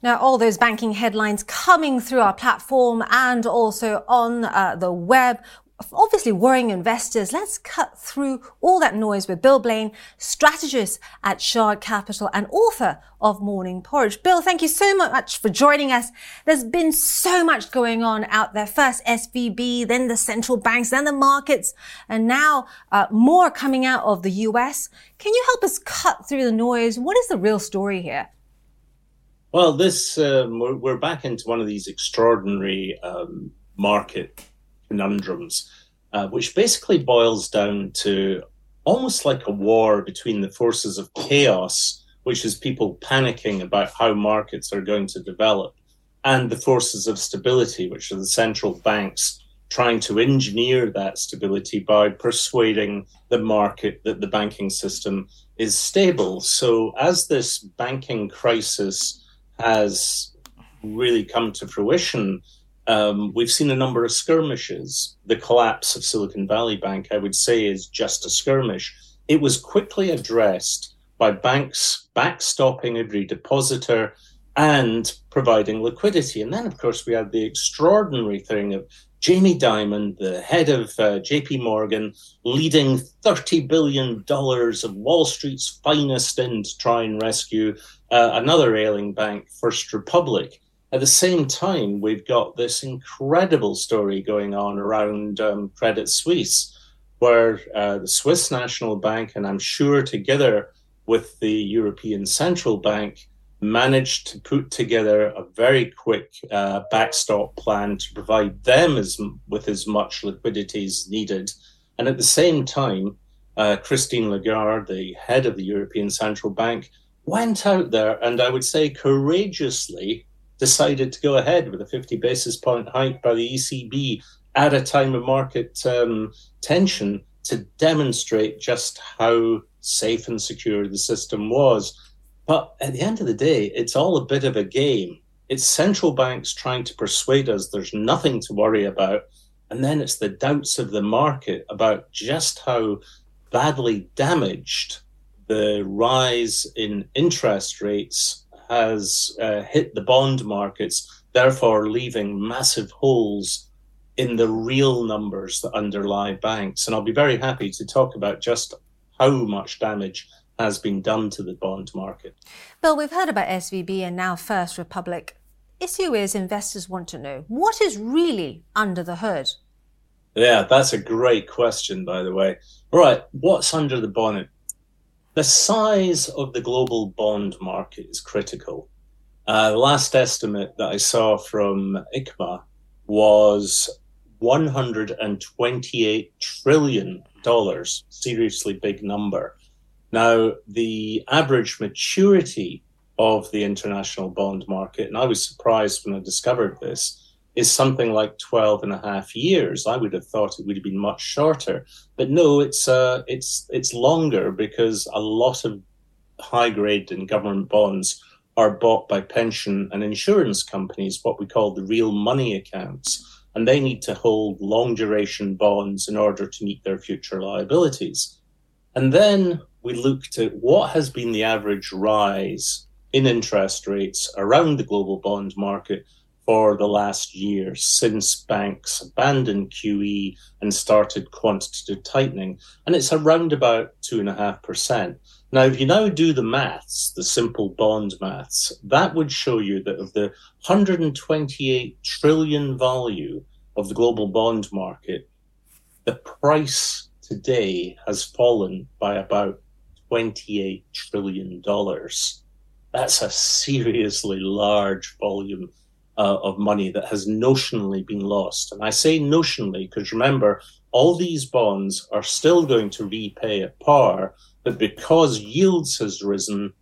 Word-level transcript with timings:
Now, 0.00 0.16
all 0.20 0.38
those 0.38 0.58
banking 0.58 0.92
headlines 0.92 1.42
coming 1.42 1.98
through 2.00 2.20
our 2.20 2.32
platform 2.32 3.02
and 3.10 3.44
also 3.44 4.04
on 4.06 4.44
uh, 4.44 4.76
the 4.78 4.92
web, 4.92 5.42
obviously 5.92 6.30
worrying 6.30 6.70
investors. 6.70 7.32
Let's 7.32 7.58
cut 7.58 7.98
through 7.98 8.40
all 8.60 8.78
that 8.78 8.94
noise 8.94 9.26
with 9.26 9.42
Bill 9.42 9.58
Blain, 9.58 9.90
strategist 10.16 11.00
at 11.24 11.40
Shard 11.40 11.80
Capital 11.80 12.30
and 12.32 12.46
author 12.52 13.00
of 13.20 13.42
Morning 13.42 13.82
Porridge. 13.82 14.22
Bill, 14.22 14.40
thank 14.40 14.62
you 14.62 14.68
so 14.68 14.94
much 14.94 15.38
for 15.38 15.48
joining 15.48 15.90
us. 15.90 16.12
There's 16.46 16.62
been 16.62 16.92
so 16.92 17.42
much 17.42 17.72
going 17.72 18.04
on 18.04 18.24
out 18.26 18.54
there. 18.54 18.68
First 18.68 19.04
SVB, 19.04 19.88
then 19.88 20.06
the 20.06 20.16
central 20.16 20.58
banks, 20.58 20.90
then 20.90 21.06
the 21.06 21.12
markets, 21.12 21.74
and 22.08 22.28
now 22.28 22.66
uh, 22.92 23.06
more 23.10 23.50
coming 23.50 23.84
out 23.84 24.04
of 24.04 24.22
the 24.22 24.30
US. 24.30 24.90
Can 25.18 25.34
you 25.34 25.44
help 25.48 25.64
us 25.64 25.80
cut 25.80 26.28
through 26.28 26.44
the 26.44 26.52
noise? 26.52 27.00
What 27.00 27.16
is 27.18 27.26
the 27.26 27.36
real 27.36 27.58
story 27.58 28.00
here? 28.00 28.28
Well, 29.50 29.72
this 29.72 30.18
um, 30.18 30.58
we're, 30.58 30.74
we're, 30.74 30.98
back 30.98 31.24
into 31.24 31.44
one 31.46 31.58
of 31.58 31.66
these 31.66 31.86
extraordinary 31.86 32.98
um, 33.02 33.50
market 33.78 34.44
conundrums, 34.88 35.72
uh, 36.12 36.28
which 36.28 36.54
basically 36.54 36.98
boils 36.98 37.48
down 37.48 37.92
to 37.94 38.42
almost 38.84 39.24
like 39.24 39.46
a 39.46 39.52
war 39.52 40.02
between 40.02 40.42
the 40.42 40.50
forces 40.50 40.98
of 40.98 41.12
chaos, 41.14 42.04
which 42.24 42.44
is 42.44 42.56
people 42.56 42.98
panicking 43.00 43.62
about 43.62 43.90
how 43.98 44.12
markets 44.12 44.70
are 44.70 44.82
going 44.82 45.06
to 45.06 45.22
develop, 45.22 45.74
and 46.24 46.50
the 46.50 46.56
forces 46.56 47.06
of 47.06 47.18
stability, 47.18 47.88
which 47.88 48.12
are 48.12 48.16
the 48.16 48.26
central 48.26 48.74
banks 48.80 49.42
trying 49.70 50.00
to 50.00 50.18
engineer 50.18 50.90
that 50.90 51.16
stability 51.16 51.78
by 51.78 52.10
persuading 52.10 53.06
the 53.30 53.38
market 53.38 54.02
that 54.04 54.20
the 54.20 54.26
banking 54.26 54.68
system 54.68 55.26
is 55.56 55.76
stable. 55.76 56.42
So, 56.42 56.92
as 57.00 57.28
this 57.28 57.60
banking 57.60 58.28
crisis 58.28 59.24
has 59.58 60.34
really 60.82 61.24
come 61.24 61.52
to 61.52 61.66
fruition, 61.66 62.42
um, 62.86 63.32
we've 63.34 63.50
seen 63.50 63.70
a 63.70 63.76
number 63.76 64.04
of 64.04 64.12
skirmishes. 64.12 65.16
The 65.26 65.36
collapse 65.36 65.94
of 65.94 66.04
Silicon 66.04 66.48
Valley 66.48 66.76
Bank, 66.76 67.08
I 67.12 67.18
would 67.18 67.34
say, 67.34 67.66
is 67.66 67.86
just 67.86 68.24
a 68.24 68.30
skirmish. 68.30 68.94
It 69.28 69.40
was 69.40 69.60
quickly 69.60 70.10
addressed 70.10 70.94
by 71.18 71.32
banks 71.32 72.08
backstopping 72.16 72.96
every 72.96 73.24
depositor 73.24 74.14
and 74.56 75.12
providing 75.30 75.82
liquidity. 75.82 76.40
And 76.40 76.52
then, 76.52 76.66
of 76.66 76.78
course, 76.78 77.06
we 77.06 77.12
had 77.12 77.30
the 77.30 77.44
extraordinary 77.44 78.40
thing 78.40 78.74
of 78.74 78.86
Jamie 79.20 79.58
Dimon, 79.58 80.16
the 80.18 80.40
head 80.40 80.68
of 80.68 80.90
uh, 80.98 81.20
JP 81.20 81.62
Morgan, 81.62 82.14
leading 82.44 82.98
$30 83.24 83.68
billion 83.68 84.24
of 84.28 84.94
Wall 84.94 85.24
Street's 85.24 85.80
finest 85.82 86.38
in 86.38 86.62
to 86.62 86.78
try 86.78 87.02
and 87.02 87.20
rescue 87.20 87.76
uh, 88.10 88.30
another 88.34 88.76
ailing 88.76 89.12
bank, 89.12 89.48
First 89.50 89.92
Republic. 89.92 90.60
At 90.92 91.00
the 91.00 91.06
same 91.06 91.46
time, 91.46 92.00
we've 92.00 92.26
got 92.26 92.56
this 92.56 92.82
incredible 92.82 93.74
story 93.74 94.22
going 94.22 94.54
on 94.54 94.78
around 94.78 95.40
um, 95.40 95.70
Credit 95.76 96.08
Suisse, 96.08 96.74
where 97.18 97.60
uh, 97.74 97.98
the 97.98 98.08
Swiss 98.08 98.50
National 98.50 98.96
Bank, 98.96 99.32
and 99.34 99.46
I'm 99.46 99.58
sure 99.58 100.02
together 100.02 100.70
with 101.06 101.38
the 101.40 101.52
European 101.52 102.24
Central 102.24 102.78
Bank, 102.78 103.28
managed 103.60 104.28
to 104.28 104.40
put 104.40 104.70
together 104.70 105.26
a 105.26 105.44
very 105.54 105.86
quick 105.90 106.32
uh, 106.50 106.82
backstop 106.90 107.56
plan 107.56 107.98
to 107.98 108.14
provide 108.14 108.62
them 108.64 108.96
as, 108.96 109.20
with 109.48 109.68
as 109.68 109.86
much 109.86 110.22
liquidity 110.22 110.84
as 110.84 111.08
needed. 111.10 111.50
And 111.98 112.06
at 112.06 112.16
the 112.16 112.22
same 112.22 112.64
time, 112.64 113.16
uh, 113.56 113.76
Christine 113.76 114.30
Lagarde, 114.30 114.86
the 114.86 115.14
head 115.14 115.44
of 115.44 115.56
the 115.56 115.64
European 115.64 116.08
Central 116.08 116.52
Bank, 116.52 116.90
went 117.28 117.66
out 117.66 117.90
there 117.90 118.22
and 118.24 118.40
I 118.40 118.50
would 118.50 118.64
say 118.64 118.90
courageously 118.90 120.26
decided 120.58 121.12
to 121.12 121.20
go 121.20 121.36
ahead 121.36 121.70
with 121.70 121.80
a 121.80 121.86
50 121.86 122.16
basis 122.16 122.56
point 122.56 122.88
hike 122.88 123.22
by 123.22 123.34
the 123.34 123.54
ECB 123.54 124.22
at 124.54 124.74
a 124.74 124.80
time 124.80 125.14
of 125.14 125.24
market 125.24 125.78
um, 125.86 126.32
tension 126.60 127.22
to 127.44 127.58
demonstrate 127.78 128.60
just 128.60 129.00
how 129.18 129.60
safe 129.80 130.28
and 130.28 130.42
secure 130.42 130.88
the 130.88 130.98
system 130.98 131.48
was 131.48 131.96
but 132.48 132.76
at 132.80 132.94
the 132.94 133.02
end 133.02 133.20
of 133.20 133.26
the 133.26 133.34
day, 133.34 133.66
it's 133.66 133.94
all 133.94 134.16
a 134.16 134.24
bit 134.24 134.42
of 134.42 134.56
a 134.56 134.64
game. 134.64 135.18
It's 135.50 135.66
central 135.66 136.12
banks 136.12 136.54
trying 136.54 136.82
to 136.84 136.94
persuade 136.94 137.50
us 137.50 137.68
there's 137.68 137.92
nothing 137.92 138.40
to 138.40 138.54
worry 138.54 138.86
about. 138.86 139.24
And 139.68 139.84
then 139.84 140.00
it's 140.00 140.16
the 140.16 140.30
doubts 140.30 140.78
of 140.78 140.90
the 140.90 141.02
market 141.02 141.66
about 141.68 142.10
just 142.10 142.60
how 142.60 143.00
badly 143.52 144.08
damaged 144.14 145.00
the 145.48 145.82
rise 145.86 146.66
in 146.76 147.08
interest 147.14 147.80
rates 147.80 148.46
has 148.68 149.36
uh, 149.40 149.62
hit 149.62 149.94
the 149.94 150.02
bond 150.02 150.44
markets, 150.44 151.22
therefore 151.32 151.88
leaving 151.88 152.46
massive 152.46 152.90
holes 152.90 153.70
in 154.16 154.36
the 154.36 154.48
real 154.48 155.04
numbers 155.04 155.60
that 155.62 155.72
underlie 155.72 156.34
banks. 156.34 156.86
And 156.86 156.94
I'll 156.94 157.02
be 157.02 157.12
very 157.12 157.38
happy 157.38 157.70
to 157.70 157.86
talk 157.86 158.14
about 158.14 158.40
just 158.40 158.74
how 159.18 159.30
much 159.30 159.78
damage 159.78 160.28
has 160.58 160.78
been 160.78 161.00
done 161.00 161.30
to 161.30 161.42
the 161.42 161.54
bond 161.54 161.92
market. 161.94 162.34
Bill, 162.82 162.96
we've 162.96 163.12
heard 163.12 163.28
about 163.28 163.48
SVB 163.48 164.00
and 164.00 164.16
now 164.16 164.36
First 164.36 164.76
Republic. 164.76 165.36
Issue 165.80 166.14
is 166.14 166.34
investors 166.34 166.88
want 166.88 167.06
to 167.08 167.18
know 167.18 167.44
what 167.46 167.80
is 167.80 167.96
really 167.96 168.64
under 168.74 169.04
the 169.04 169.16
hood? 169.16 169.48
Yeah, 170.34 170.64
that's 170.68 170.92
a 170.92 170.98
great 170.98 171.48
question, 171.48 172.04
by 172.04 172.22
the 172.22 172.34
way. 172.34 172.58
All 172.90 173.00
right, 173.00 173.22
what's 173.30 173.72
under 173.72 174.00
the 174.00 174.08
bonnet? 174.08 174.48
The 175.38 175.44
size 175.44 176.28
of 176.30 176.52
the 176.52 176.60
global 176.60 177.10
bond 177.10 177.54
market 177.60 178.08
is 178.10 178.20
critical. 178.20 178.88
Uh, 179.46 179.70
the 179.70 179.78
last 179.78 180.16
estimate 180.16 180.76
that 180.78 180.88
I 180.88 180.96
saw 180.96 181.36
from 181.36 182.04
ICMA 182.12 182.64
was 183.06 184.00
$128 184.42 186.30
trillion, 186.40 187.22
seriously 188.08 188.72
big 188.82 189.04
number. 189.04 189.56
Now, 190.10 190.54
the 190.66 191.22
average 191.28 191.78
maturity 191.78 192.82
of 193.20 193.48
the 193.52 193.62
international 193.62 194.30
bond 194.30 194.64
market, 194.66 195.06
and 195.06 195.16
I 195.16 195.26
was 195.26 195.46
surprised 195.46 196.04
when 196.04 196.16
I 196.16 196.18
discovered 196.18 196.78
this, 196.80 197.27
is 197.58 197.72
something 197.72 198.12
like 198.12 198.38
12 198.38 198.84
and 198.84 198.92
a 198.92 199.00
half 199.02 199.34
years. 199.34 199.84
I 199.84 199.96
would 199.96 200.12
have 200.12 200.24
thought 200.24 200.60
it 200.60 200.66
would 200.66 200.76
have 200.76 200.84
been 200.84 200.96
much 200.96 201.20
shorter. 201.20 201.84
But 202.16 202.30
no, 202.30 202.60
it's, 202.60 202.86
uh, 202.86 203.24
it's, 203.26 203.66
it's 203.70 203.92
longer 203.92 204.52
because 204.52 205.08
a 205.12 205.18
lot 205.18 205.64
of 205.64 205.82
high 206.38 206.70
grade 206.70 207.10
and 207.10 207.28
government 207.28 207.68
bonds 207.68 208.22
are 208.56 208.70
bought 208.70 209.08
by 209.08 209.22
pension 209.22 209.88
and 209.90 210.04
insurance 210.04 210.62
companies, 210.62 211.18
what 211.24 211.40
we 211.40 211.46
call 211.46 211.74
the 211.74 211.82
real 211.82 212.12
money 212.12 212.54
accounts. 212.54 213.42
And 213.56 213.66
they 213.66 213.80
need 213.80 214.02
to 214.02 214.14
hold 214.14 214.60
long 214.60 214.94
duration 214.94 215.56
bonds 215.56 216.06
in 216.06 216.16
order 216.16 216.46
to 216.46 216.64
meet 216.64 216.84
their 216.84 217.00
future 217.00 217.42
liabilities. 217.42 218.38
And 218.94 219.12
then 219.12 219.60
we 219.82 219.94
looked 219.94 220.38
at 220.38 220.54
what 220.54 220.90
has 220.90 221.10
been 221.10 221.32
the 221.32 221.42
average 221.42 221.90
rise 221.92 222.86
in 223.12 223.26
interest 223.26 223.88
rates 223.88 224.32
around 224.36 224.76
the 224.76 224.84
global 224.84 225.16
bond 225.16 225.54
market 225.56 226.04
for 226.48 226.78
the 226.78 226.88
last 226.88 227.34
year 227.34 227.74
since 227.74 228.34
banks 228.44 229.02
abandoned 229.02 229.70
QE 229.70 230.34
and 230.62 230.72
started 230.72 231.30
quantitative 231.30 232.02
tightening. 232.04 232.58
And 232.86 232.96
it's 232.96 233.12
around 233.12 233.52
about 233.52 233.92
2.5%. 234.00 235.16
Now, 235.52 235.64
if 235.64 235.78
you 235.78 235.84
now 235.84 236.08
do 236.08 236.32
the 236.32 236.42
maths, 236.42 237.12
the 237.14 237.22
simple 237.22 237.68
bond 237.76 238.14
maths, 238.22 238.72
that 238.84 239.14
would 239.14 239.30
show 239.30 239.58
you 239.58 239.82
that 239.82 240.00
of 240.00 240.14
the 240.14 240.32
128 240.66 242.02
trillion 242.02 242.78
value 242.78 243.44
of 243.76 243.90
the 243.90 243.94
global 243.94 244.28
bond 244.28 244.72
market, 244.72 245.28
the 246.06 246.14
price 246.14 247.10
today 247.20 247.94
has 248.06 248.24
fallen 248.24 248.88
by 248.98 249.16
about 249.16 249.60
$28 250.10 250.82
trillion. 250.94 251.62
That's 252.94 253.20
a 253.20 253.28
seriously 253.28 254.38
large 254.40 255.14
volume 255.18 255.68
uh, 256.18 256.38
of 256.42 256.58
money 256.58 256.90
that 256.90 257.06
has 257.06 257.28
notionally 257.28 258.04
been 258.06 258.20
lost. 258.20 258.72
And 258.72 258.82
I 258.84 258.90
say 258.90 259.20
notionally 259.20 259.88
because 259.88 260.12
remember, 260.12 260.60
all 260.90 261.16
these 261.16 261.44
bonds 261.44 262.08
are 262.12 262.22
still 262.22 262.66
going 262.66 262.90
to 262.90 263.08
repay 263.08 263.62
at 263.62 263.78
par, 263.80 264.34
but 264.64 264.78
because 264.78 265.38
yields 265.38 265.96
has 265.98 266.22
risen, 266.22 266.72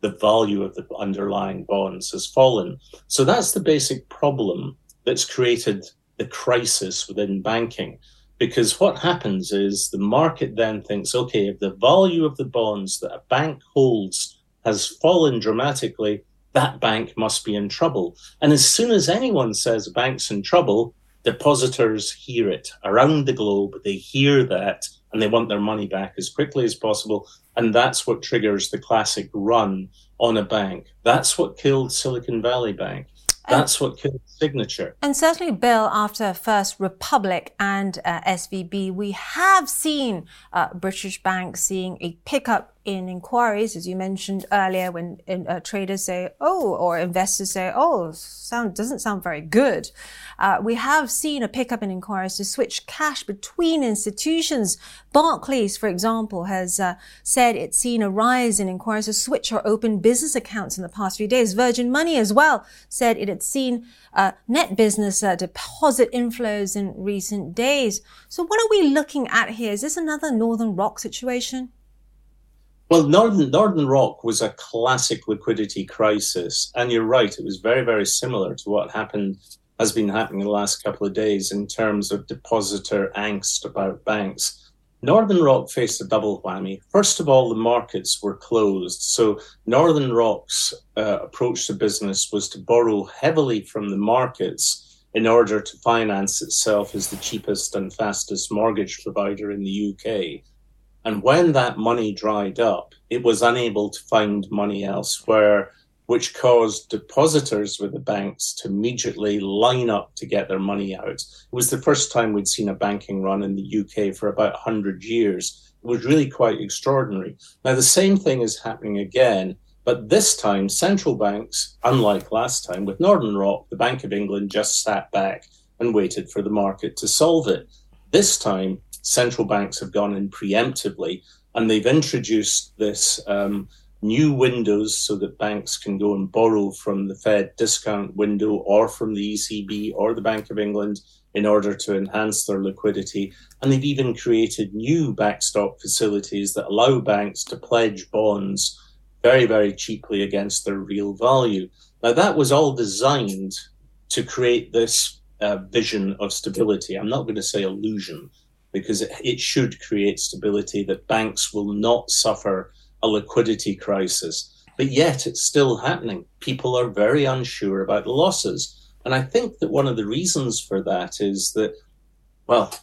the 0.00 0.16
value 0.20 0.62
of 0.62 0.74
the 0.74 0.86
underlying 0.96 1.64
bonds 1.64 2.10
has 2.12 2.26
fallen. 2.26 2.78
So 3.08 3.24
that's 3.24 3.52
the 3.52 3.60
basic 3.60 4.08
problem 4.08 4.76
that's 5.04 5.24
created 5.24 5.84
the 6.16 6.26
crisis 6.26 7.08
within 7.08 7.42
banking. 7.42 7.98
Because 8.38 8.78
what 8.78 8.98
happens 8.98 9.52
is 9.52 9.90
the 9.90 9.98
market 9.98 10.54
then 10.54 10.82
thinks, 10.82 11.14
okay, 11.14 11.48
if 11.48 11.58
the 11.58 11.74
value 11.74 12.24
of 12.24 12.36
the 12.36 12.44
bonds 12.44 13.00
that 13.00 13.12
a 13.12 13.22
bank 13.28 13.60
holds 13.74 14.40
has 14.64 14.86
fallen 15.02 15.40
dramatically, 15.40 16.22
that 16.58 16.80
bank 16.80 17.14
must 17.16 17.44
be 17.44 17.54
in 17.54 17.68
trouble. 17.68 18.16
And 18.42 18.52
as 18.52 18.68
soon 18.68 18.90
as 18.90 19.08
anyone 19.08 19.54
says 19.54 19.86
a 19.86 19.92
bank's 19.92 20.28
in 20.28 20.42
trouble, 20.42 20.92
depositors 21.22 22.12
hear 22.12 22.50
it 22.50 22.72
around 22.82 23.26
the 23.26 23.32
globe. 23.32 23.74
They 23.84 23.94
hear 23.94 24.42
that 24.46 24.88
and 25.12 25.22
they 25.22 25.28
want 25.28 25.48
their 25.48 25.60
money 25.60 25.86
back 25.86 26.14
as 26.18 26.28
quickly 26.28 26.64
as 26.64 26.74
possible. 26.74 27.28
And 27.56 27.72
that's 27.72 28.08
what 28.08 28.24
triggers 28.24 28.70
the 28.70 28.78
classic 28.78 29.30
run 29.32 29.88
on 30.18 30.36
a 30.36 30.42
bank. 30.42 30.86
That's 31.04 31.38
what 31.38 31.58
killed 31.58 31.92
Silicon 31.92 32.42
Valley 32.42 32.72
Bank. 32.72 33.06
That's 33.48 33.80
what 33.80 33.96
killed 33.96 34.20
Signature. 34.26 34.96
And 35.00 35.16
certainly, 35.16 35.52
Bill, 35.52 35.88
after 35.92 36.34
First 36.34 36.80
Republic 36.80 37.54
and 37.58 37.98
uh, 38.04 38.20
SVB, 38.22 38.92
we 38.92 39.12
have 39.12 39.68
seen 39.68 40.26
uh, 40.52 40.74
British 40.74 41.22
banks 41.22 41.62
seeing 41.62 41.98
a 42.00 42.18
pickup 42.24 42.74
in 42.88 43.06
inquiries, 43.08 43.76
as 43.76 43.86
you 43.86 43.94
mentioned 43.94 44.46
earlier, 44.50 44.90
when 44.90 45.18
uh, 45.28 45.60
traders 45.60 46.04
say, 46.04 46.30
"Oh," 46.40 46.74
or 46.74 46.98
investors 46.98 47.52
say, 47.52 47.70
"Oh, 47.74 48.12
sound 48.12 48.74
doesn't 48.74 49.00
sound 49.00 49.22
very 49.22 49.42
good." 49.42 49.90
Uh, 50.38 50.58
we 50.62 50.74
have 50.76 51.10
seen 51.10 51.42
a 51.42 51.48
pickup 51.48 51.82
in 51.82 51.90
inquiries 51.90 52.36
to 52.36 52.44
switch 52.44 52.86
cash 52.86 53.24
between 53.24 53.82
institutions. 53.82 54.78
Barclays, 55.12 55.76
for 55.76 55.88
example, 55.88 56.44
has 56.44 56.80
uh, 56.80 56.94
said 57.22 57.56
it's 57.56 57.76
seen 57.76 58.00
a 58.00 58.08
rise 58.08 58.58
in 58.58 58.68
inquiries 58.68 59.04
to 59.04 59.12
switch 59.12 59.52
or 59.52 59.66
open 59.66 59.98
business 59.98 60.34
accounts 60.34 60.78
in 60.78 60.82
the 60.82 60.88
past 60.88 61.18
few 61.18 61.28
days. 61.28 61.52
Virgin 61.52 61.90
Money, 61.90 62.16
as 62.16 62.32
well, 62.32 62.64
said 62.88 63.18
it 63.18 63.28
had 63.28 63.42
seen 63.42 63.84
uh, 64.14 64.32
net 64.46 64.76
business 64.76 65.22
uh, 65.22 65.34
deposit 65.36 66.10
inflows 66.12 66.74
in 66.74 66.94
recent 66.96 67.54
days. 67.54 68.00
So, 68.28 68.46
what 68.46 68.60
are 68.60 68.70
we 68.70 68.88
looking 68.88 69.28
at 69.28 69.50
here? 69.50 69.72
Is 69.72 69.82
this 69.82 69.98
another 69.98 70.32
Northern 70.32 70.74
Rock 70.74 70.98
situation? 71.00 71.70
Well, 72.90 73.06
Northern, 73.06 73.50
Northern 73.50 73.86
Rock 73.86 74.24
was 74.24 74.40
a 74.40 74.54
classic 74.56 75.28
liquidity 75.28 75.84
crisis. 75.84 76.72
And 76.74 76.90
you're 76.90 77.04
right, 77.04 77.38
it 77.38 77.44
was 77.44 77.58
very, 77.58 77.84
very 77.84 78.06
similar 78.06 78.54
to 78.54 78.70
what 78.70 78.90
happened, 78.90 79.36
has 79.78 79.92
been 79.92 80.08
happening 80.08 80.40
in 80.40 80.46
the 80.46 80.52
last 80.52 80.82
couple 80.82 81.06
of 81.06 81.12
days 81.12 81.52
in 81.52 81.66
terms 81.66 82.10
of 82.10 82.26
depositor 82.26 83.12
angst 83.14 83.66
about 83.66 84.06
banks. 84.06 84.70
Northern 85.02 85.42
Rock 85.42 85.70
faced 85.70 86.00
a 86.00 86.06
double 86.06 86.40
whammy. 86.40 86.80
First 86.90 87.20
of 87.20 87.28
all, 87.28 87.50
the 87.50 87.54
markets 87.54 88.22
were 88.22 88.36
closed. 88.36 89.02
So 89.02 89.38
Northern 89.66 90.10
Rock's 90.10 90.72
uh, 90.96 91.18
approach 91.20 91.66
to 91.66 91.74
business 91.74 92.30
was 92.32 92.48
to 92.48 92.58
borrow 92.58 93.04
heavily 93.04 93.60
from 93.64 93.90
the 93.90 93.98
markets 93.98 95.04
in 95.12 95.26
order 95.26 95.60
to 95.60 95.78
finance 95.84 96.40
itself 96.40 96.94
as 96.94 97.10
the 97.10 97.16
cheapest 97.18 97.76
and 97.76 97.92
fastest 97.92 98.50
mortgage 98.50 99.04
provider 99.04 99.50
in 99.50 99.62
the 99.62 99.94
UK. 99.94 100.42
And 101.04 101.22
when 101.22 101.52
that 101.52 101.78
money 101.78 102.12
dried 102.12 102.60
up, 102.60 102.94
it 103.10 103.22
was 103.22 103.42
unable 103.42 103.90
to 103.90 104.00
find 104.10 104.46
money 104.50 104.84
elsewhere, 104.84 105.72
which 106.06 106.34
caused 106.34 106.88
depositors 106.88 107.78
with 107.78 107.92
the 107.92 108.00
banks 108.00 108.54
to 108.54 108.68
immediately 108.68 109.40
line 109.40 109.90
up 109.90 110.14
to 110.16 110.26
get 110.26 110.48
their 110.48 110.58
money 110.58 110.96
out. 110.96 111.08
It 111.08 111.22
was 111.52 111.70
the 111.70 111.82
first 111.82 112.10
time 112.10 112.32
we'd 112.32 112.48
seen 112.48 112.70
a 112.70 112.74
banking 112.74 113.22
run 113.22 113.42
in 113.42 113.56
the 113.56 113.78
UK 113.80 114.14
for 114.14 114.28
about 114.28 114.54
100 114.54 115.04
years. 115.04 115.72
It 115.82 115.86
was 115.86 116.04
really 116.04 116.28
quite 116.28 116.60
extraordinary. 116.60 117.36
Now, 117.64 117.74
the 117.74 117.82
same 117.82 118.16
thing 118.16 118.40
is 118.40 118.58
happening 118.58 118.98
again, 118.98 119.56
but 119.84 120.08
this 120.08 120.36
time, 120.36 120.68
central 120.68 121.14
banks, 121.14 121.78
unlike 121.84 122.32
last 122.32 122.64
time 122.66 122.84
with 122.84 123.00
Northern 123.00 123.36
Rock, 123.36 123.66
the 123.70 123.76
Bank 123.76 124.04
of 124.04 124.12
England 124.12 124.50
just 124.50 124.82
sat 124.82 125.10
back 125.12 125.44
and 125.80 125.94
waited 125.94 126.30
for 126.30 126.42
the 126.42 126.50
market 126.50 126.96
to 126.98 127.08
solve 127.08 127.48
it. 127.48 127.68
This 128.10 128.38
time, 128.38 128.80
central 129.02 129.46
banks 129.46 129.80
have 129.80 129.92
gone 129.92 130.14
in 130.16 130.28
preemptively 130.30 131.22
and 131.54 131.70
they've 131.70 131.86
introduced 131.86 132.76
this 132.78 133.20
um, 133.26 133.68
new 134.02 134.32
windows 134.32 134.96
so 134.96 135.16
that 135.16 135.38
banks 135.38 135.76
can 135.76 135.98
go 135.98 136.14
and 136.14 136.30
borrow 136.30 136.70
from 136.70 137.08
the 137.08 137.14
Fed 137.14 137.50
discount 137.56 138.14
window 138.16 138.52
or 138.54 138.88
from 138.88 139.14
the 139.14 139.34
ECB 139.34 139.92
or 139.94 140.14
the 140.14 140.20
Bank 140.20 140.50
of 140.50 140.58
England 140.58 141.00
in 141.34 141.46
order 141.46 141.74
to 141.74 141.96
enhance 141.96 142.44
their 142.44 142.62
liquidity. 142.62 143.32
And 143.60 143.72
they've 143.72 143.84
even 143.84 144.14
created 144.14 144.74
new 144.74 145.12
backstop 145.12 145.80
facilities 145.80 146.54
that 146.54 146.68
allow 146.68 147.00
banks 147.00 147.44
to 147.44 147.56
pledge 147.56 148.10
bonds 148.10 148.78
very, 149.22 149.46
very 149.46 149.72
cheaply 149.72 150.22
against 150.22 150.64
their 150.64 150.78
real 150.78 151.14
value. 151.14 151.68
Now, 152.02 152.12
that 152.12 152.36
was 152.36 152.52
all 152.52 152.72
designed 152.72 153.52
to 154.10 154.22
create 154.22 154.72
this 154.72 155.20
uh, 155.40 155.58
vision 155.70 156.16
of 156.20 156.32
stability. 156.32 156.94
I'm 156.94 157.08
not 157.08 157.22
going 157.22 157.34
to 157.34 157.42
say 157.42 157.62
illusion, 157.62 158.30
because 158.72 159.02
it, 159.02 159.10
it 159.22 159.40
should 159.40 159.80
create 159.80 160.18
stability 160.18 160.84
that 160.84 161.06
banks 161.06 161.52
will 161.52 161.72
not 161.72 162.10
suffer 162.10 162.72
a 163.02 163.08
liquidity 163.08 163.74
crisis. 163.74 164.54
But 164.76 164.92
yet 164.92 165.26
it's 165.26 165.42
still 165.42 165.78
happening. 165.78 166.24
People 166.40 166.76
are 166.78 166.88
very 166.88 167.24
unsure 167.24 167.82
about 167.82 168.06
losses. 168.06 168.92
And 169.04 169.14
I 169.14 169.22
think 169.22 169.58
that 169.58 169.70
one 169.70 169.86
of 169.86 169.96
the 169.96 170.06
reasons 170.06 170.60
for 170.60 170.82
that 170.84 171.20
is 171.20 171.52
that, 171.52 171.74
well, 172.46 172.74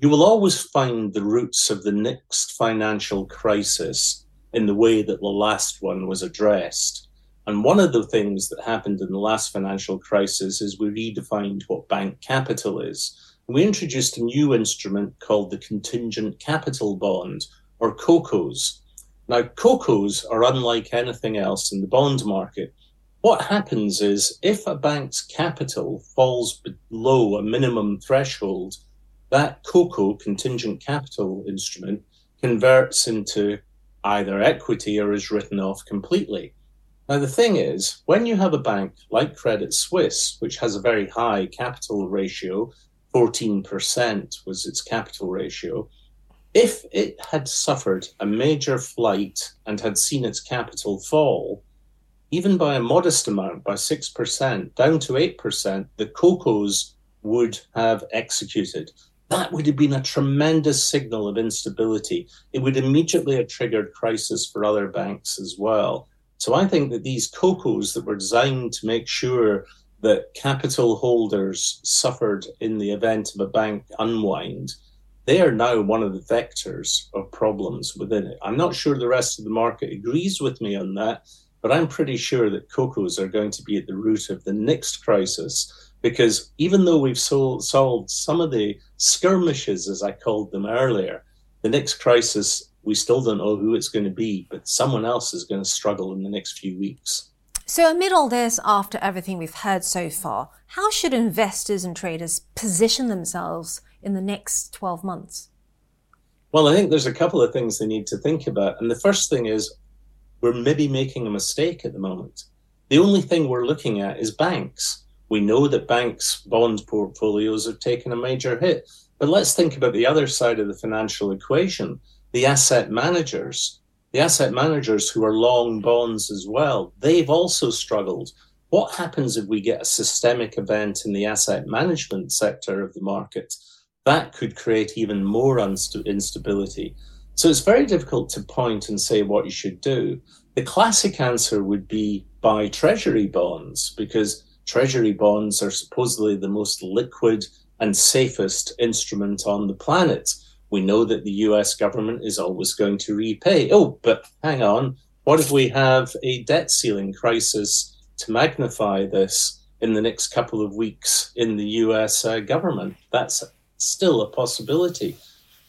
you 0.00 0.08
will 0.08 0.22
always 0.22 0.60
find 0.60 1.12
the 1.12 1.24
roots 1.24 1.70
of 1.70 1.82
the 1.82 1.92
next 1.92 2.52
financial 2.52 3.26
crisis 3.26 4.26
in 4.52 4.66
the 4.66 4.74
way 4.74 5.02
that 5.02 5.20
the 5.20 5.26
last 5.26 5.82
one 5.82 6.06
was 6.06 6.22
addressed. 6.22 7.08
And 7.46 7.62
one 7.62 7.80
of 7.80 7.92
the 7.92 8.06
things 8.06 8.48
that 8.48 8.62
happened 8.64 9.00
in 9.00 9.10
the 9.10 9.18
last 9.18 9.52
financial 9.52 9.98
crisis 9.98 10.60
is 10.60 10.78
we 10.78 10.88
redefined 10.88 11.62
what 11.68 11.88
bank 11.88 12.20
capital 12.20 12.80
is 12.80 13.25
we 13.48 13.62
introduced 13.62 14.18
a 14.18 14.24
new 14.24 14.54
instrument 14.54 15.14
called 15.20 15.50
the 15.50 15.58
Contingent 15.58 16.40
Capital 16.40 16.96
Bond, 16.96 17.46
or 17.78 17.94
COCOs. 17.94 18.80
Now, 19.28 19.42
COCOs 19.42 20.24
are 20.30 20.42
unlike 20.44 20.92
anything 20.92 21.36
else 21.36 21.70
in 21.70 21.80
the 21.80 21.86
bond 21.86 22.24
market. 22.24 22.74
What 23.20 23.42
happens 23.42 24.00
is 24.00 24.38
if 24.42 24.66
a 24.66 24.74
bank's 24.74 25.20
capital 25.20 26.00
falls 26.16 26.60
below 26.90 27.36
a 27.36 27.42
minimum 27.42 28.00
threshold, 28.00 28.78
that 29.30 29.62
COCO, 29.62 30.14
contingent 30.14 30.84
capital 30.84 31.44
instrument, 31.46 32.02
converts 32.40 33.06
into 33.06 33.58
either 34.02 34.40
equity 34.40 34.98
or 34.98 35.12
is 35.12 35.30
written 35.30 35.60
off 35.60 35.84
completely. 35.86 36.52
Now, 37.08 37.18
the 37.18 37.28
thing 37.28 37.54
is, 37.54 38.02
when 38.06 38.26
you 38.26 38.34
have 38.34 38.54
a 38.54 38.58
bank 38.58 38.92
like 39.10 39.36
Credit 39.36 39.72
Suisse, 39.72 40.36
which 40.40 40.56
has 40.56 40.74
a 40.74 40.80
very 40.80 41.08
high 41.08 41.46
capital 41.46 42.08
ratio 42.08 42.72
14% 43.16 44.46
was 44.46 44.66
its 44.66 44.82
capital 44.82 45.28
ratio. 45.28 45.88
If 46.52 46.84
it 46.92 47.16
had 47.30 47.48
suffered 47.48 48.06
a 48.20 48.26
major 48.26 48.76
flight 48.76 49.52
and 49.64 49.80
had 49.80 49.96
seen 49.96 50.26
its 50.26 50.40
capital 50.40 51.00
fall, 51.00 51.64
even 52.30 52.58
by 52.58 52.74
a 52.74 52.80
modest 52.80 53.26
amount, 53.26 53.64
by 53.64 53.72
6%, 53.72 54.74
down 54.74 54.98
to 54.98 55.14
8%, 55.14 55.88
the 55.96 56.06
COCOs 56.06 56.92
would 57.22 57.58
have 57.74 58.04
executed. 58.12 58.90
That 59.30 59.50
would 59.50 59.66
have 59.66 59.76
been 59.76 59.94
a 59.94 60.02
tremendous 60.02 60.84
signal 60.84 61.26
of 61.26 61.38
instability. 61.38 62.28
It 62.52 62.58
would 62.58 62.76
immediately 62.76 63.36
have 63.36 63.48
triggered 63.48 63.94
crisis 63.94 64.44
for 64.44 64.62
other 64.62 64.88
banks 64.88 65.38
as 65.38 65.56
well. 65.58 66.06
So 66.36 66.52
I 66.54 66.66
think 66.66 66.90
that 66.92 67.02
these 67.02 67.30
COCOs 67.30 67.94
that 67.94 68.04
were 68.04 68.16
designed 68.16 68.74
to 68.74 68.86
make 68.86 69.08
sure 69.08 69.64
that 70.02 70.34
capital 70.34 70.96
holders 70.96 71.80
suffered 71.82 72.46
in 72.60 72.78
the 72.78 72.90
event 72.90 73.32
of 73.34 73.40
a 73.40 73.50
bank 73.50 73.84
unwind, 73.98 74.72
they 75.24 75.40
are 75.40 75.52
now 75.52 75.80
one 75.80 76.02
of 76.02 76.12
the 76.12 76.34
vectors 76.34 77.08
of 77.14 77.32
problems 77.32 77.96
within 77.96 78.26
it. 78.26 78.38
I'm 78.42 78.56
not 78.56 78.74
sure 78.74 78.96
the 78.96 79.08
rest 79.08 79.38
of 79.38 79.44
the 79.44 79.50
market 79.50 79.92
agrees 79.92 80.40
with 80.40 80.60
me 80.60 80.76
on 80.76 80.94
that, 80.94 81.28
but 81.62 81.72
I'm 81.72 81.88
pretty 81.88 82.16
sure 82.16 82.48
that 82.50 82.70
COCOs 82.70 83.18
are 83.18 83.26
going 83.26 83.50
to 83.50 83.62
be 83.62 83.76
at 83.76 83.86
the 83.86 83.96
root 83.96 84.30
of 84.30 84.44
the 84.44 84.52
next 84.52 84.98
crisis 84.98 85.86
because 86.02 86.52
even 86.58 86.84
though 86.84 86.98
we've 86.98 87.18
sol- 87.18 87.60
solved 87.60 88.10
some 88.10 88.40
of 88.40 88.52
the 88.52 88.78
skirmishes, 88.98 89.88
as 89.88 90.02
I 90.02 90.12
called 90.12 90.52
them 90.52 90.66
earlier, 90.66 91.24
the 91.62 91.68
next 91.68 91.94
crisis, 91.94 92.70
we 92.84 92.94
still 92.94 93.20
don't 93.20 93.38
know 93.38 93.56
who 93.56 93.74
it's 93.74 93.88
going 93.88 94.04
to 94.04 94.10
be, 94.10 94.46
but 94.48 94.68
someone 94.68 95.04
else 95.04 95.34
is 95.34 95.42
going 95.42 95.62
to 95.62 95.68
struggle 95.68 96.12
in 96.12 96.22
the 96.22 96.30
next 96.30 96.60
few 96.60 96.78
weeks. 96.78 97.32
So, 97.68 97.90
amid 97.90 98.12
all 98.12 98.28
this, 98.28 98.60
after 98.64 98.96
everything 99.02 99.38
we've 99.38 99.52
heard 99.52 99.82
so 99.82 100.08
far, 100.08 100.50
how 100.68 100.88
should 100.92 101.12
investors 101.12 101.84
and 101.84 101.96
traders 101.96 102.42
position 102.54 103.08
themselves 103.08 103.80
in 104.00 104.14
the 104.14 104.20
next 104.20 104.72
12 104.72 105.02
months? 105.02 105.48
Well, 106.52 106.68
I 106.68 106.76
think 106.76 106.90
there's 106.90 107.06
a 107.06 107.12
couple 107.12 107.42
of 107.42 107.52
things 107.52 107.76
they 107.76 107.86
need 107.88 108.06
to 108.06 108.18
think 108.18 108.46
about. 108.46 108.80
And 108.80 108.88
the 108.88 109.00
first 109.00 109.28
thing 109.28 109.46
is 109.46 109.74
we're 110.40 110.52
maybe 110.52 110.86
making 110.86 111.26
a 111.26 111.30
mistake 111.30 111.84
at 111.84 111.92
the 111.92 111.98
moment. 111.98 112.44
The 112.88 113.00
only 113.00 113.20
thing 113.20 113.48
we're 113.48 113.66
looking 113.66 114.00
at 114.00 114.20
is 114.20 114.30
banks. 114.30 115.04
We 115.28 115.40
know 115.40 115.66
that 115.66 115.88
banks' 115.88 116.42
bond 116.42 116.84
portfolios 116.86 117.66
have 117.66 117.80
taken 117.80 118.12
a 118.12 118.16
major 118.16 118.60
hit. 118.60 118.88
But 119.18 119.28
let's 119.28 119.54
think 119.54 119.76
about 119.76 119.92
the 119.92 120.06
other 120.06 120.28
side 120.28 120.60
of 120.60 120.68
the 120.68 120.74
financial 120.74 121.32
equation 121.32 121.98
the 122.32 122.46
asset 122.46 122.92
managers 122.92 123.80
the 124.16 124.22
asset 124.22 124.50
managers 124.50 125.10
who 125.10 125.26
are 125.26 125.34
long 125.34 125.82
bonds 125.82 126.30
as 126.30 126.46
well, 126.48 126.94
they've 127.00 127.28
also 127.28 127.68
struggled. 127.68 128.30
What 128.70 128.94
happens 128.94 129.36
if 129.36 129.44
we 129.44 129.60
get 129.60 129.82
a 129.82 129.84
systemic 129.84 130.56
event 130.56 131.02
in 131.04 131.12
the 131.12 131.26
asset 131.26 131.66
management 131.66 132.32
sector 132.32 132.82
of 132.82 132.94
the 132.94 133.02
market? 133.02 133.54
That 134.06 134.32
could 134.32 134.56
create 134.56 134.96
even 134.96 135.22
more 135.22 135.58
unst- 135.58 136.02
instability. 136.06 136.96
So 137.34 137.50
it's 137.50 137.60
very 137.60 137.84
difficult 137.84 138.30
to 138.30 138.42
point 138.42 138.88
and 138.88 138.98
say 138.98 139.20
what 139.20 139.44
you 139.44 139.50
should 139.50 139.82
do. 139.82 140.18
The 140.54 140.62
classic 140.62 141.20
answer 141.20 141.62
would 141.62 141.86
be 141.86 142.24
buy 142.40 142.68
treasury 142.68 143.26
bonds 143.26 143.94
because 143.98 144.44
treasury 144.64 145.12
bonds 145.12 145.62
are 145.62 145.70
supposedly 145.70 146.36
the 146.36 146.48
most 146.48 146.82
liquid 146.82 147.44
and 147.80 147.94
safest 147.94 148.72
instrument 148.78 149.42
on 149.44 149.66
the 149.66 149.74
planet. 149.74 150.30
We 150.70 150.80
know 150.80 151.04
that 151.04 151.24
the 151.24 151.32
US 151.48 151.74
government 151.74 152.24
is 152.24 152.38
always 152.38 152.74
going 152.74 152.98
to 152.98 153.14
repay. 153.14 153.70
Oh, 153.70 153.98
but 154.02 154.26
hang 154.42 154.62
on. 154.62 154.96
What 155.24 155.40
if 155.40 155.50
we 155.50 155.68
have 155.68 156.12
a 156.22 156.44
debt 156.44 156.70
ceiling 156.70 157.12
crisis 157.12 157.96
to 158.18 158.32
magnify 158.32 159.06
this 159.06 159.66
in 159.80 159.92
the 159.92 160.02
next 160.02 160.28
couple 160.28 160.64
of 160.64 160.74
weeks 160.74 161.32
in 161.36 161.56
the 161.56 161.68
US 161.84 162.24
uh, 162.24 162.40
government? 162.40 162.96
That's 163.12 163.42
still 163.76 164.22
a 164.22 164.30
possibility. 164.30 165.16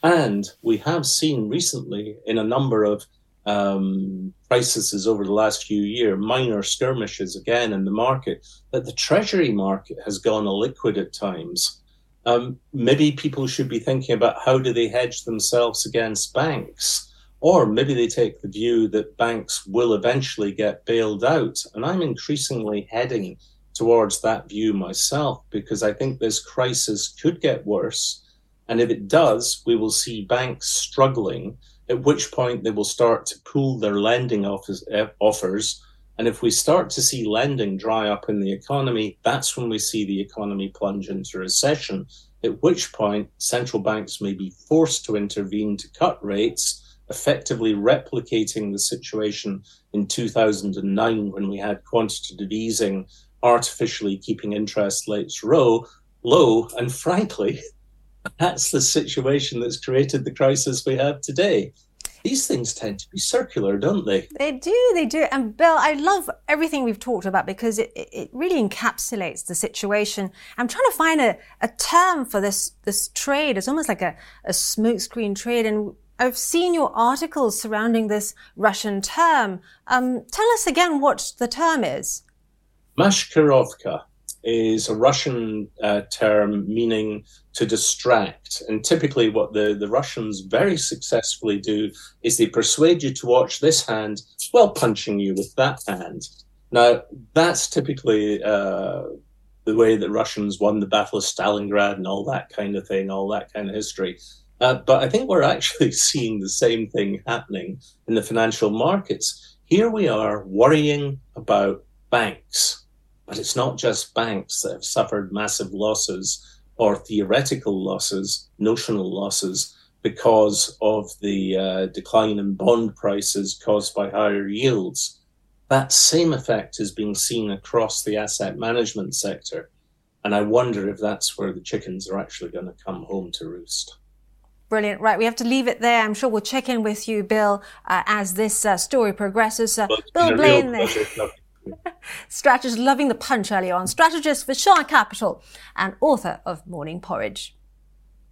And 0.03 0.47
we 0.61 0.77
have 0.77 1.05
seen 1.05 1.49
recently 1.49 2.17
in 2.25 2.37
a 2.37 2.43
number 2.43 2.83
of 2.83 3.05
um, 3.47 4.33
crises 4.47 5.07
over 5.07 5.23
the 5.23 5.33
last 5.33 5.65
few 5.65 5.81
years, 5.81 6.19
minor 6.19 6.61
skirmishes 6.61 7.35
again 7.35 7.73
in 7.73 7.85
the 7.85 7.91
market, 7.91 8.45
that 8.71 8.85
the 8.85 8.91
treasury 8.91 9.51
market 9.51 9.97
has 10.05 10.19
gone 10.19 10.43
illiquid 10.43 10.97
at 10.97 11.13
times. 11.13 11.81
Um, 12.27 12.59
maybe 12.73 13.13
people 13.13 13.47
should 13.47 13.69
be 13.69 13.79
thinking 13.79 14.13
about 14.13 14.35
how 14.43 14.59
do 14.59 14.73
they 14.73 14.89
hedge 14.89 15.23
themselves 15.23 15.85
against 15.85 16.33
banks, 16.33 17.09
or 17.39 17.65
maybe 17.65 17.93
they 17.93 18.07
take 18.07 18.41
the 18.41 18.49
view 18.49 18.89
that 18.89 19.15
banks 19.15 19.65
will 19.65 19.93
eventually 19.93 20.51
get 20.51 20.85
bailed 20.85 21.23
out. 21.23 21.57
And 21.73 21.85
I'm 21.85 22.01
increasingly 22.01 22.85
heading 22.91 23.37
towards 23.73 24.19
that 24.21 24.49
view 24.49 24.73
myself 24.73 25.41
because 25.51 25.83
I 25.83 25.93
think 25.93 26.19
this 26.19 26.43
crisis 26.43 27.15
could 27.21 27.39
get 27.39 27.65
worse. 27.65 28.21
And 28.67 28.81
if 28.81 28.89
it 28.89 29.07
does, 29.07 29.63
we 29.65 29.77
will 29.77 29.91
see 29.91 30.25
banks 30.25 30.67
struggling 30.67 31.57
at 31.87 32.03
which 32.03 32.33
point 32.33 32.65
they 32.65 32.71
will 32.71 32.83
start 32.83 33.25
to 33.27 33.39
pool 33.45 33.79
their 33.79 34.01
lending 34.01 34.45
uh, 34.45 35.07
offers. 35.21 35.81
And 36.17 36.27
if 36.27 36.41
we 36.41 36.49
start 36.49 36.89
to 36.91 37.01
see 37.01 37.27
lending 37.27 37.77
dry 37.77 38.09
up 38.09 38.27
in 38.27 38.39
the 38.39 38.51
economy, 38.51 39.17
that's 39.23 39.55
when 39.55 39.69
we 39.69 39.77
see 39.77 40.03
the 40.05 40.19
economy 40.19 40.69
plunge 40.69 41.09
into 41.09 41.37
recession, 41.37 42.07
at 42.43 42.61
which 42.63 42.91
point 42.91 43.29
central 43.37 43.81
banks 43.81 44.19
may 44.21 44.33
be 44.33 44.53
forced 44.67 45.05
to 45.05 45.15
intervene 45.15 45.77
to 45.77 45.89
cut 45.89 46.23
rates, 46.23 46.97
effectively 47.09 47.73
replicating 47.73 48.71
the 48.71 48.79
situation 48.79 49.63
in 49.93 50.07
2009 50.07 51.31
when 51.31 51.49
we 51.49 51.57
had 51.57 51.83
quantitative 51.85 52.51
easing 52.51 53.07
artificially 53.43 54.17
keeping 54.17 54.53
interest 54.53 55.07
rates 55.07 55.43
low, 55.43 55.85
low 56.23 56.67
and 56.77 56.91
frankly, 56.91 57.61
that's 58.39 58.71
the 58.71 58.81
situation 58.81 59.59
that's 59.59 59.79
created 59.79 60.25
the 60.25 60.33
crisis 60.33 60.85
we 60.85 60.95
have 60.95 61.21
today. 61.21 61.73
These 62.27 62.45
things 62.45 62.73
tend 62.73 62.99
to 62.99 63.09
be 63.09 63.19
circular, 63.19 63.77
don't 63.77 64.05
they? 64.05 64.27
They 64.37 64.51
do, 64.51 64.91
they 64.93 65.05
do. 65.05 65.27
And 65.31 65.55
Bill, 65.55 65.77
I 65.79 65.93
love 65.93 66.29
everything 66.49 66.83
we've 66.83 66.99
talked 66.99 67.25
about 67.25 67.45
because 67.45 67.79
it, 67.79 67.93
it 67.95 68.29
really 68.33 68.61
encapsulates 68.61 69.45
the 69.45 69.55
situation. 69.55 70.29
I'm 70.57 70.67
trying 70.67 70.91
to 70.91 70.97
find 70.97 71.21
a, 71.21 71.37
a 71.61 71.69
term 71.69 72.25
for 72.25 72.41
this, 72.41 72.71
this 72.83 73.07
trade. 73.13 73.57
It's 73.57 73.69
almost 73.69 73.87
like 73.87 74.01
a, 74.01 74.13
a 74.43 74.51
smokescreen 74.51 75.37
trade. 75.37 75.65
And 75.65 75.93
I've 76.19 76.37
seen 76.37 76.73
your 76.73 76.91
articles 76.93 77.61
surrounding 77.61 78.09
this 78.09 78.35
Russian 78.57 79.01
term. 79.01 79.61
Um, 79.87 80.25
tell 80.29 80.49
us 80.51 80.67
again 80.67 80.99
what 80.99 81.31
the 81.37 81.47
term 81.47 81.85
is. 81.85 82.23
Maskirovka 82.97 84.01
is 84.47 84.87
a 84.87 84.95
Russian 84.95 85.67
uh, 85.83 86.01
term 86.09 86.65
meaning 86.73 87.25
to 87.53 87.65
distract. 87.65 88.63
And 88.69 88.83
typically, 88.83 89.29
what 89.29 89.51
the, 89.51 89.75
the 89.77 89.89
Russians 89.89 90.39
very 90.39 90.77
successfully 90.77 91.59
do 91.59 91.91
is 92.23 92.37
they 92.37 92.47
persuade 92.47 93.03
you 93.03 93.13
to 93.13 93.25
watch 93.25 93.59
this 93.59 93.85
hand 93.85 94.21
while 94.51 94.69
punching 94.69 95.19
you 95.19 95.33
with 95.33 95.53
that 95.55 95.81
hand. 95.85 96.29
Now, 96.71 97.03
that's 97.33 97.69
typically 97.69 98.41
uh, 98.41 99.03
the 99.65 99.75
way 99.75 99.97
that 99.97 100.09
Russians 100.09 100.61
won 100.61 100.79
the 100.79 100.87
Battle 100.87 101.17
of 101.17 101.25
Stalingrad 101.25 101.95
and 101.95 102.07
all 102.07 102.23
that 102.25 102.49
kind 102.49 102.77
of 102.77 102.87
thing, 102.87 103.11
all 103.11 103.27
that 103.29 103.51
kind 103.51 103.67
of 103.67 103.75
history. 103.75 104.17
Uh, 104.61 104.75
but 104.75 105.03
I 105.03 105.09
think 105.09 105.29
we're 105.29 105.43
actually 105.43 105.91
seeing 106.09 106.39
the 106.39 106.49
same 106.49 106.87
thing 106.87 107.21
happening 107.27 107.81
in 108.07 108.15
the 108.15 108.23
financial 108.23 108.69
markets. 108.69 109.57
Here 109.65 109.89
we 109.89 110.07
are 110.07 110.45
worrying 110.45 111.19
about 111.35 111.83
banks 112.09 112.85
but 113.27 113.37
it's 113.37 113.55
not 113.55 113.77
just 113.77 114.13
banks 114.15 114.61
that 114.61 114.73
have 114.73 114.85
suffered 114.85 115.31
massive 115.31 115.73
losses 115.73 116.59
or 116.77 116.95
theoretical 116.95 117.83
losses, 117.83 118.49
notional 118.57 119.13
losses, 119.13 119.77
because 120.01 120.77
of 120.81 121.11
the 121.21 121.57
uh, 121.57 121.85
decline 121.87 122.39
in 122.39 122.53
bond 122.53 122.95
prices 122.95 123.59
caused 123.63 123.93
by 123.93 124.09
higher 124.09 124.47
yields. 124.47 125.19
That 125.69 125.91
same 125.91 126.33
effect 126.33 126.79
is 126.79 126.91
being 126.91 127.13
seen 127.13 127.51
across 127.51 128.03
the 128.03 128.15
asset 128.15 128.57
management 128.57 129.15
sector. 129.15 129.69
And 130.23 130.33
I 130.33 130.41
wonder 130.41 130.89
if 130.89 130.97
that's 130.97 131.37
where 131.37 131.51
the 131.51 131.59
chickens 131.59 132.09
are 132.09 132.19
actually 132.19 132.51
going 132.51 132.67
to 132.67 132.83
come 132.85 133.03
home 133.03 133.31
to 133.33 133.49
roost. 133.49 133.97
Brilliant. 134.69 135.01
Right, 135.01 135.17
we 135.17 135.25
have 135.25 135.35
to 135.37 135.45
leave 135.45 135.67
it 135.67 135.81
there. 135.81 136.03
I'm 136.03 136.13
sure 136.13 136.29
we'll 136.29 136.41
check 136.41 136.69
in 136.69 136.83
with 136.83 137.07
you, 137.07 137.23
Bill, 137.23 137.63
uh, 137.85 138.03
as 138.05 138.33
this 138.35 138.65
uh, 138.65 138.77
story 138.77 139.13
progresses. 139.13 139.79
Uh, 139.79 139.87
Bill 140.13 140.35
Blain 140.35 140.71
Strategist 142.29 142.77
loving 142.77 143.07
the 143.07 143.15
punch 143.15 143.51
earlier 143.51 143.75
on, 143.75 143.87
strategist 143.87 144.45
for 144.45 144.53
Shard 144.53 144.87
Capital 144.87 145.43
and 145.75 145.95
author 145.99 146.41
of 146.45 146.65
Morning 146.67 147.01
Porridge. 147.01 147.56